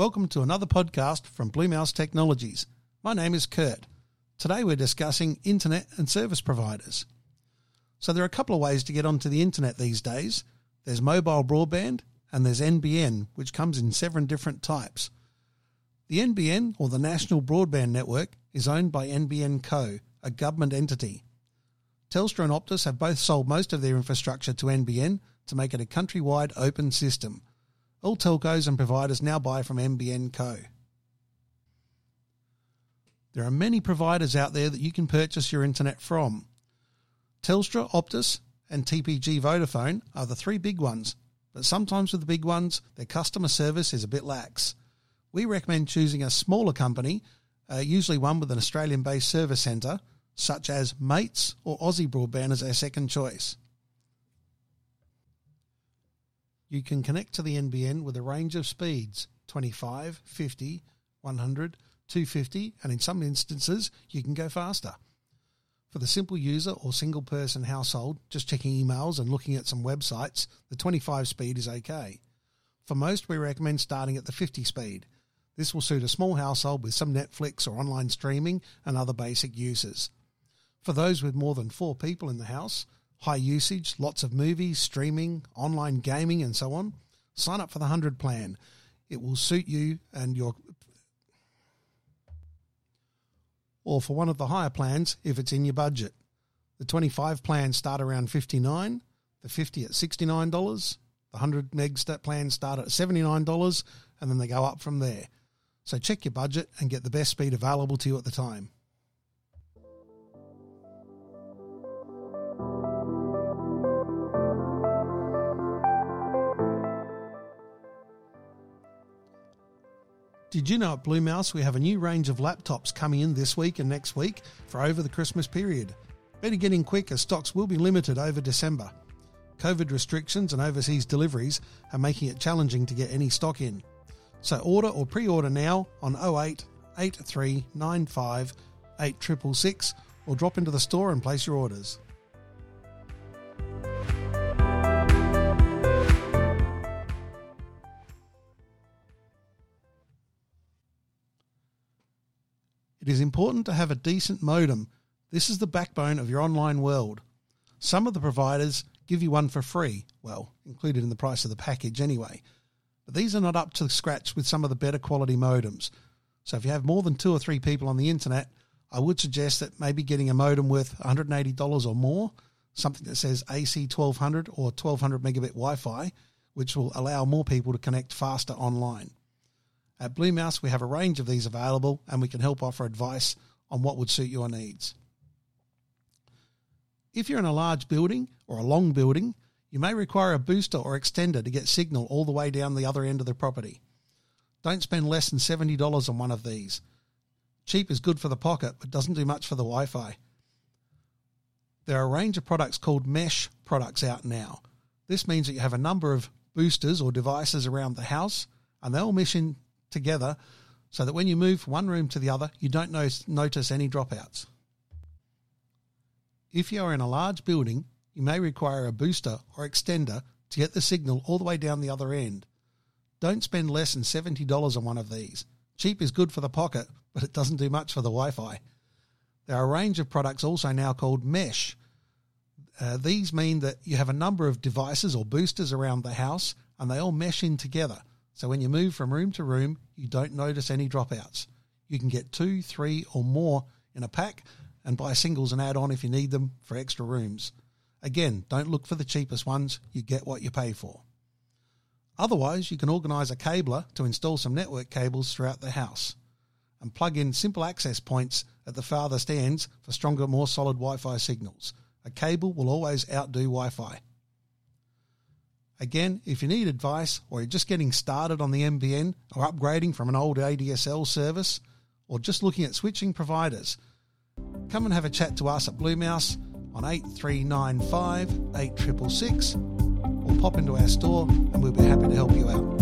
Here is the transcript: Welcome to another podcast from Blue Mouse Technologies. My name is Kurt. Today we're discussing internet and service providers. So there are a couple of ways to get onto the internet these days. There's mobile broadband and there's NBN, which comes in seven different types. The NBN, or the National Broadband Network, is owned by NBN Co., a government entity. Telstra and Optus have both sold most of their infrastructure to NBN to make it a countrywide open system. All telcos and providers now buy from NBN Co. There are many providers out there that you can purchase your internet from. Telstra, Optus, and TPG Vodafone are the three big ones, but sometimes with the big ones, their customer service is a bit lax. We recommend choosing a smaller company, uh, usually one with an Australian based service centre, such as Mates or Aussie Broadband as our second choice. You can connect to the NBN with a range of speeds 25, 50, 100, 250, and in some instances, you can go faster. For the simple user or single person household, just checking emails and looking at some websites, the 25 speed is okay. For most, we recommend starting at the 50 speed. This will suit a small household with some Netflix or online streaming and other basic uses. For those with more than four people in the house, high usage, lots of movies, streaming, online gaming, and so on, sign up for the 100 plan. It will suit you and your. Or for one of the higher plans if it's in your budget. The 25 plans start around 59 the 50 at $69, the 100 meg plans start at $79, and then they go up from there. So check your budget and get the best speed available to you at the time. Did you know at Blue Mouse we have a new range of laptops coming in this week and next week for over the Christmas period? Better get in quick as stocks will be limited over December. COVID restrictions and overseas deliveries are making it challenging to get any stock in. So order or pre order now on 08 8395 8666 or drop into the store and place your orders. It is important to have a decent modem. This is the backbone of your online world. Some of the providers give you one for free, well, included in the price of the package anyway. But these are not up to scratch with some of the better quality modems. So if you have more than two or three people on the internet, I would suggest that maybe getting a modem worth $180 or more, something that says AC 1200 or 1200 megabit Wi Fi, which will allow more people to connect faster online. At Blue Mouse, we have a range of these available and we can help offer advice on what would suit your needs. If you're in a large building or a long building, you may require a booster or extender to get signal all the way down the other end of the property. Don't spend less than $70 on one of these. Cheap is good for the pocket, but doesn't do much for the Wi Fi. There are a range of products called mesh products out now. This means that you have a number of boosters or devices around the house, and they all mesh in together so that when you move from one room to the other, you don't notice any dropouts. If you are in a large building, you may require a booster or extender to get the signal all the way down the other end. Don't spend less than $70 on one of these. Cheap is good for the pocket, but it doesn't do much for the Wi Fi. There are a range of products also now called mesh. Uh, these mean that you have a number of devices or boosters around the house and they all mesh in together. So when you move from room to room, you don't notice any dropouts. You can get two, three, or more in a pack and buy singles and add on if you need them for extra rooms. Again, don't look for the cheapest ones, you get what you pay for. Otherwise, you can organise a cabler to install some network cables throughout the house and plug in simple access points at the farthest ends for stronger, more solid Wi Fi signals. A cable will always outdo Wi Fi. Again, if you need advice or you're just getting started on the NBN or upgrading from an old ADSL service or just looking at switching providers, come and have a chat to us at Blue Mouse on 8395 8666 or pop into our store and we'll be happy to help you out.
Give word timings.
Welcome 0.00 0.28
to 0.28 0.40
another 0.40 0.64
podcast 0.64 1.26
from 1.26 1.50
Blue 1.50 1.68
Mouse 1.68 1.92
Technologies. 1.92 2.64
My 3.02 3.12
name 3.12 3.34
is 3.34 3.44
Kurt. 3.44 3.86
Today 4.38 4.64
we're 4.64 4.74
discussing 4.74 5.38
internet 5.44 5.88
and 5.98 6.08
service 6.08 6.40
providers. 6.40 7.04
So 7.98 8.14
there 8.14 8.22
are 8.22 8.26
a 8.26 8.30
couple 8.30 8.54
of 8.56 8.62
ways 8.62 8.82
to 8.84 8.94
get 8.94 9.04
onto 9.04 9.28
the 9.28 9.42
internet 9.42 9.76
these 9.76 10.00
days. 10.00 10.42
There's 10.86 11.02
mobile 11.02 11.44
broadband 11.44 12.00
and 12.32 12.46
there's 12.46 12.62
NBN, 12.62 13.26
which 13.34 13.52
comes 13.52 13.76
in 13.76 13.92
seven 13.92 14.24
different 14.24 14.62
types. 14.62 15.10
The 16.08 16.20
NBN, 16.20 16.76
or 16.78 16.88
the 16.88 16.98
National 16.98 17.42
Broadband 17.42 17.90
Network, 17.90 18.38
is 18.54 18.66
owned 18.66 18.92
by 18.92 19.06
NBN 19.06 19.62
Co., 19.62 19.98
a 20.22 20.30
government 20.30 20.72
entity. 20.72 21.24
Telstra 22.10 22.44
and 22.44 22.52
Optus 22.54 22.86
have 22.86 22.98
both 22.98 23.18
sold 23.18 23.46
most 23.46 23.74
of 23.74 23.82
their 23.82 23.98
infrastructure 23.98 24.54
to 24.54 24.66
NBN 24.66 25.20
to 25.48 25.56
make 25.56 25.74
it 25.74 25.80
a 25.82 25.84
countrywide 25.84 26.54
open 26.56 26.90
system. 26.90 27.42
All 28.02 28.16
telcos 28.16 28.66
and 28.66 28.78
providers 28.78 29.20
now 29.20 29.38
buy 29.38 29.62
from 29.62 29.76
NBN 29.76 30.32
Co. 30.32 30.56
There 33.34 33.44
are 33.44 33.50
many 33.50 33.80
providers 33.80 34.34
out 34.34 34.52
there 34.52 34.70
that 34.70 34.80
you 34.80 34.90
can 34.90 35.06
purchase 35.06 35.52
your 35.52 35.62
internet 35.62 36.00
from. 36.00 36.46
Telstra, 37.42 37.90
Optus, 37.90 38.40
and 38.68 38.86
TPG 38.86 39.40
Vodafone 39.40 40.00
are 40.14 40.26
the 40.26 40.34
three 40.34 40.58
big 40.58 40.80
ones, 40.80 41.14
but 41.52 41.64
sometimes 41.64 42.12
with 42.12 42.22
the 42.22 42.26
big 42.26 42.44
ones, 42.44 42.80
their 42.96 43.06
customer 43.06 43.48
service 43.48 43.92
is 43.92 44.02
a 44.02 44.08
bit 44.08 44.24
lax. 44.24 44.74
We 45.32 45.44
recommend 45.44 45.88
choosing 45.88 46.22
a 46.22 46.30
smaller 46.30 46.72
company, 46.72 47.22
uh, 47.70 47.78
usually 47.78 48.18
one 48.18 48.40
with 48.40 48.50
an 48.50 48.58
Australian 48.58 49.02
based 49.02 49.28
service 49.28 49.60
centre, 49.60 50.00
such 50.34 50.70
as 50.70 50.94
Mates 50.98 51.54
or 51.64 51.78
Aussie 51.78 52.08
Broadband 52.08 52.52
as 52.52 52.62
our 52.62 52.72
second 52.72 53.08
choice. 53.08 53.56
You 56.70 56.84
can 56.84 57.02
connect 57.02 57.34
to 57.34 57.42
the 57.42 57.56
NBN 57.56 58.04
with 58.04 58.16
a 58.16 58.22
range 58.22 58.54
of 58.54 58.66
speeds 58.66 59.26
25, 59.48 60.22
50, 60.24 60.84
100, 61.20 61.76
250, 62.08 62.74
and 62.82 62.92
in 62.92 63.00
some 63.00 63.22
instances, 63.24 63.90
you 64.08 64.22
can 64.22 64.34
go 64.34 64.48
faster. 64.48 64.94
For 65.90 65.98
the 65.98 66.06
simple 66.06 66.38
user 66.38 66.70
or 66.70 66.92
single 66.92 67.22
person 67.22 67.64
household, 67.64 68.20
just 68.28 68.48
checking 68.48 68.72
emails 68.72 69.18
and 69.18 69.28
looking 69.28 69.56
at 69.56 69.66
some 69.66 69.82
websites, 69.82 70.46
the 70.68 70.76
25 70.76 71.26
speed 71.26 71.58
is 71.58 71.66
okay. 71.66 72.20
For 72.86 72.94
most, 72.94 73.28
we 73.28 73.36
recommend 73.36 73.80
starting 73.80 74.16
at 74.16 74.24
the 74.24 74.32
50 74.32 74.62
speed. 74.62 75.06
This 75.56 75.74
will 75.74 75.80
suit 75.80 76.04
a 76.04 76.08
small 76.08 76.36
household 76.36 76.84
with 76.84 76.94
some 76.94 77.12
Netflix 77.12 77.66
or 77.66 77.80
online 77.80 78.08
streaming 78.10 78.62
and 78.86 78.96
other 78.96 79.12
basic 79.12 79.56
uses. 79.58 80.10
For 80.82 80.92
those 80.92 81.20
with 81.20 81.34
more 81.34 81.56
than 81.56 81.68
four 81.68 81.96
people 81.96 82.30
in 82.30 82.38
the 82.38 82.44
house, 82.44 82.86
high 83.20 83.36
usage, 83.36 83.94
lots 83.98 84.22
of 84.22 84.32
movies, 84.32 84.78
streaming, 84.78 85.44
online 85.54 86.00
gaming, 86.00 86.42
and 86.42 86.54
so 86.56 86.72
on, 86.72 86.94
sign 87.34 87.60
up 87.60 87.70
for 87.70 87.78
the 87.78 87.84
100 87.84 88.18
plan. 88.18 88.56
It 89.08 89.20
will 89.20 89.36
suit 89.36 89.68
you 89.68 89.98
and 90.12 90.36
your. 90.36 90.54
Or 93.84 94.00
for 94.00 94.14
one 94.14 94.28
of 94.28 94.38
the 94.38 94.46
higher 94.46 94.70
plans 94.70 95.16
if 95.24 95.38
it's 95.38 95.52
in 95.52 95.64
your 95.64 95.74
budget. 95.74 96.12
The 96.78 96.84
25 96.84 97.42
plans 97.42 97.76
start 97.76 98.00
around 98.00 98.30
59 98.30 99.02
the 99.42 99.48
50 99.48 99.84
at 99.84 99.90
$69, 99.92 100.50
the 100.50 101.36
100 101.38 101.74
meg 101.74 101.98
plans 102.22 102.54
start 102.54 102.78
at 102.78 102.86
$79, 102.86 103.84
and 104.20 104.30
then 104.30 104.38
they 104.38 104.46
go 104.46 104.64
up 104.64 104.80
from 104.80 104.98
there. 104.98 105.28
So 105.84 105.98
check 105.98 106.24
your 106.24 106.32
budget 106.32 106.68
and 106.78 106.90
get 106.90 107.04
the 107.04 107.10
best 107.10 107.30
speed 107.30 107.54
available 107.54 107.96
to 107.98 108.08
you 108.08 108.18
at 108.18 108.24
the 108.24 108.30
time. 108.30 108.70
Did 120.60 120.68
you 120.68 120.76
know 120.76 120.92
at 120.92 121.04
Blue 121.04 121.22
Mouse 121.22 121.54
we 121.54 121.62
have 121.62 121.74
a 121.74 121.80
new 121.80 121.98
range 121.98 122.28
of 122.28 122.36
laptops 122.36 122.94
coming 122.94 123.20
in 123.20 123.32
this 123.32 123.56
week 123.56 123.78
and 123.78 123.88
next 123.88 124.14
week 124.14 124.42
for 124.66 124.82
over 124.82 125.02
the 125.02 125.08
Christmas 125.08 125.46
period? 125.46 125.94
Better 126.42 126.56
get 126.56 126.74
in 126.74 126.84
quick 126.84 127.10
as 127.12 127.22
stocks 127.22 127.54
will 127.54 127.66
be 127.66 127.78
limited 127.78 128.18
over 128.18 128.42
December. 128.42 128.90
COVID 129.56 129.90
restrictions 129.90 130.52
and 130.52 130.60
overseas 130.60 131.06
deliveries 131.06 131.62
are 131.94 131.98
making 131.98 132.28
it 132.28 132.38
challenging 132.38 132.84
to 132.84 132.92
get 132.92 133.10
any 133.10 133.30
stock 133.30 133.62
in. 133.62 133.82
So 134.42 134.58
order 134.58 134.88
or 134.88 135.06
pre 135.06 135.28
order 135.28 135.48
now 135.48 135.88
on 136.02 136.14
08 136.14 136.62
8395 136.98 138.52
8666 139.00 139.94
or 140.26 140.36
drop 140.36 140.58
into 140.58 140.70
the 140.70 140.78
store 140.78 141.10
and 141.10 141.22
place 141.22 141.46
your 141.46 141.56
orders. 141.56 142.00
It 153.00 153.08
is 153.08 153.20
important 153.20 153.66
to 153.66 153.72
have 153.72 153.90
a 153.90 153.94
decent 153.94 154.42
modem. 154.42 154.88
This 155.30 155.48
is 155.48 155.58
the 155.58 155.66
backbone 155.66 156.18
of 156.18 156.28
your 156.28 156.40
online 156.40 156.82
world. 156.82 157.22
Some 157.78 158.06
of 158.06 158.12
the 158.12 158.20
providers 158.20 158.84
give 159.06 159.22
you 159.22 159.30
one 159.30 159.48
for 159.48 159.62
free, 159.62 160.06
well, 160.22 160.52
included 160.66 161.02
in 161.02 161.08
the 161.08 161.16
price 161.16 161.44
of 161.44 161.50
the 161.50 161.56
package 161.56 162.00
anyway. 162.00 162.42
But 163.06 163.14
these 163.14 163.34
are 163.34 163.40
not 163.40 163.56
up 163.56 163.72
to 163.74 163.88
scratch 163.88 164.36
with 164.36 164.46
some 164.46 164.64
of 164.64 164.70
the 164.70 164.76
better 164.76 164.98
quality 164.98 165.36
modems. 165.36 165.90
So 166.44 166.56
if 166.56 166.64
you 166.64 166.70
have 166.70 166.84
more 166.84 167.02
than 167.02 167.14
two 167.14 167.32
or 167.32 167.38
three 167.38 167.58
people 167.58 167.88
on 167.88 167.96
the 167.96 168.10
internet, 168.10 168.50
I 168.92 169.00
would 169.00 169.18
suggest 169.18 169.60
that 169.60 169.80
maybe 169.80 170.02
getting 170.02 170.28
a 170.28 170.34
modem 170.34 170.68
worth 170.68 170.98
$180 170.98 171.86
or 171.86 171.94
more, 171.94 172.32
something 172.74 173.06
that 173.06 173.16
says 173.16 173.44
AC 173.50 173.82
1200 173.82 174.48
or 174.50 174.66
1200 174.66 175.22
megabit 175.22 175.54
Wi 175.54 175.76
Fi, 175.76 176.12
which 176.54 176.76
will 176.76 176.92
allow 176.94 177.24
more 177.24 177.44
people 177.44 177.72
to 177.72 177.78
connect 177.78 178.12
faster 178.12 178.52
online. 178.52 179.10
At 180.00 180.14
Blue 180.14 180.32
Mouse, 180.32 180.62
we 180.62 180.70
have 180.70 180.80
a 180.80 180.86
range 180.86 181.20
of 181.20 181.26
these 181.26 181.44
available 181.44 182.00
and 182.08 182.22
we 182.22 182.28
can 182.28 182.40
help 182.40 182.62
offer 182.62 182.86
advice 182.86 183.36
on 183.70 183.82
what 183.82 183.98
would 183.98 184.08
suit 184.08 184.30
your 184.30 184.48
needs. 184.48 184.94
If 187.12 187.28
you're 187.28 187.38
in 187.38 187.44
a 187.44 187.52
large 187.52 187.86
building 187.86 188.28
or 188.46 188.58
a 188.58 188.64
long 188.64 188.92
building, 188.92 189.34
you 189.70 189.78
may 189.78 189.92
require 189.92 190.32
a 190.32 190.38
booster 190.38 190.78
or 190.78 190.98
extender 190.98 191.44
to 191.44 191.50
get 191.50 191.68
signal 191.68 192.06
all 192.08 192.24
the 192.24 192.32
way 192.32 192.50
down 192.50 192.74
the 192.74 192.86
other 192.86 193.04
end 193.04 193.20
of 193.20 193.26
the 193.26 193.34
property. 193.34 193.82
Don't 194.62 194.82
spend 194.82 195.08
less 195.08 195.28
than 195.28 195.38
$70 195.38 196.08
on 196.08 196.18
one 196.18 196.30
of 196.30 196.44
these. 196.44 196.80
Cheap 197.66 197.90
is 197.90 198.00
good 198.00 198.18
for 198.18 198.28
the 198.28 198.36
pocket, 198.36 198.76
but 198.80 198.90
doesn't 198.90 199.14
do 199.14 199.24
much 199.24 199.46
for 199.46 199.54
the 199.54 199.62
Wi 199.62 199.86
Fi. 199.86 200.16
There 201.86 201.98
are 201.98 202.04
a 202.04 202.08
range 202.08 202.38
of 202.38 202.44
products 202.44 202.78
called 202.78 203.06
mesh 203.06 203.50
products 203.64 204.02
out 204.02 204.24
now. 204.24 204.62
This 205.08 205.28
means 205.28 205.46
that 205.46 205.54
you 205.54 205.60
have 205.60 205.72
a 205.72 205.78
number 205.78 206.12
of 206.12 206.30
boosters 206.54 207.00
or 207.00 207.12
devices 207.12 207.66
around 207.66 207.96
the 207.96 208.02
house, 208.02 208.46
and 208.82 208.94
they 208.94 208.98
all 208.98 209.12
mesh 209.12 209.34
in 209.34 209.56
together 209.90 210.36
so 210.90 211.04
that 211.04 211.12
when 211.12 211.26
you 211.26 211.36
move 211.36 211.60
from 211.60 211.72
one 211.72 211.88
room 211.88 212.08
to 212.08 212.18
the 212.18 212.30
other, 212.30 212.50
you 212.58 212.68
don't 212.68 212.90
notice 212.90 213.70
any 213.70 213.88
dropouts. 213.88 214.46
If 216.52 216.72
you 216.72 216.82
are 216.82 216.92
in 216.92 217.00
a 217.00 217.08
large 217.08 217.44
building, 217.44 217.84
you 218.12 218.22
may 218.22 218.40
require 218.40 218.86
a 218.86 218.92
booster 218.92 219.38
or 219.56 219.68
extender 219.68 220.22
to 220.50 220.58
get 220.58 220.74
the 220.74 220.80
signal 220.80 221.22
all 221.26 221.38
the 221.38 221.44
way 221.44 221.56
down 221.56 221.80
the 221.80 221.90
other 221.90 222.12
end. 222.12 222.44
Don't 223.20 223.44
spend 223.44 223.70
less 223.70 223.94
than 223.94 224.02
$70 224.02 224.76
on 224.76 224.84
one 224.84 224.98
of 224.98 225.10
these. 225.10 225.44
Cheap 225.76 226.02
is 226.02 226.10
good 226.10 226.32
for 226.32 226.40
the 226.40 226.48
pocket, 226.48 226.86
but 227.14 227.22
it 227.22 227.32
doesn't 227.32 227.58
do 227.58 227.70
much 227.70 227.92
for 227.92 228.02
the 228.02 228.10
Wi 228.10 228.30
Fi. 228.32 228.60
There 229.46 229.56
are 229.56 229.64
a 229.64 229.66
range 229.66 229.98
of 229.98 230.10
products 230.10 230.44
also 230.44 230.72
now 230.72 230.92
called 230.92 231.24
mesh. 231.24 231.76
Uh, 232.80 232.96
these 232.96 233.32
mean 233.32 233.60
that 233.60 233.76
you 233.84 233.96
have 233.96 234.08
a 234.08 234.14
number 234.14 234.48
of 234.48 234.60
devices 234.60 235.14
or 235.14 235.24
boosters 235.24 235.72
around 235.72 236.02
the 236.02 236.14
house 236.14 236.54
and 236.78 236.90
they 236.90 236.98
all 236.98 237.12
mesh 237.12 237.42
in 237.42 237.56
together. 237.56 238.02
So 238.40 238.48
when 238.48 238.62
you 238.62 238.70
move 238.70 238.94
from 238.94 239.12
room 239.12 239.32
to 239.32 239.44
room, 239.44 239.76
you 239.96 240.08
don't 240.08 240.32
notice 240.32 240.70
any 240.70 240.88
dropouts. 240.88 241.46
You 241.88 241.98
can 241.98 242.08
get 242.08 242.32
two, 242.32 242.62
three, 242.62 243.04
or 243.12 243.22
more 243.22 243.66
in 243.94 244.02
a 244.02 244.08
pack 244.08 244.44
and 244.82 244.96
buy 244.96 245.12
singles 245.12 245.52
and 245.52 245.60
add 245.60 245.76
on 245.76 245.90
if 245.90 246.02
you 246.02 246.08
need 246.08 246.30
them 246.30 246.52
for 246.64 246.74
extra 246.74 247.04
rooms. 247.04 247.52
Again, 248.02 248.46
don't 248.48 248.70
look 248.70 248.86
for 248.86 248.94
the 248.94 249.04
cheapest 249.04 249.44
ones, 249.44 249.78
you 249.92 250.00
get 250.00 250.26
what 250.26 250.40
you 250.40 250.50
pay 250.50 250.72
for. 250.72 251.02
Otherwise, 252.16 252.70
you 252.70 252.78
can 252.78 252.88
organise 252.88 253.30
a 253.30 253.36
cabler 253.36 253.84
to 253.92 254.06
install 254.06 254.38
some 254.38 254.54
network 254.54 254.88
cables 254.88 255.34
throughout 255.34 255.60
the 255.60 255.72
house 255.72 256.16
and 256.80 256.94
plug 256.94 257.18
in 257.18 257.34
simple 257.34 257.62
access 257.62 258.00
points 258.00 258.46
at 258.66 258.74
the 258.74 258.80
farthest 258.80 259.30
ends 259.30 259.68
for 259.82 259.92
stronger, 259.92 260.26
more 260.26 260.48
solid 260.48 260.78
Wi 260.78 260.96
Fi 260.96 261.18
signals. 261.18 261.74
A 262.06 262.10
cable 262.10 262.54
will 262.54 262.70
always 262.70 263.04
outdo 263.12 263.40
Wi 263.40 263.68
Fi. 263.68 264.00
Again, 265.80 266.20
if 266.26 266.42
you 266.42 266.48
need 266.48 266.68
advice 266.68 267.22
or 267.30 267.40
you're 267.40 267.46
just 267.46 267.66
getting 267.66 267.90
started 267.90 268.42
on 268.42 268.50
the 268.50 268.62
NBN 268.62 269.14
or 269.34 269.50
upgrading 269.50 269.94
from 269.94 270.10
an 270.10 270.16
old 270.16 270.36
ADSL 270.36 271.06
service 271.06 271.60
or 272.06 272.18
just 272.18 272.42
looking 272.42 272.66
at 272.66 272.74
switching 272.74 273.14
providers, 273.14 273.78
come 274.68 274.84
and 274.84 274.92
have 274.92 275.06
a 275.06 275.10
chat 275.10 275.38
to 275.38 275.48
us 275.48 275.68
at 275.68 275.78
Blue 275.78 275.96
Mouse 275.96 276.36
on 276.74 276.84
8395 276.84 278.28
8666 278.56 279.54
or 279.54 280.40
pop 280.42 280.58
into 280.58 280.76
our 280.76 280.88
store 280.88 281.26
and 281.28 281.62
we'll 281.62 281.72
be 281.72 281.84
happy 281.84 282.08
to 282.08 282.14
help 282.14 282.36
you 282.36 282.50
out. 282.50 282.79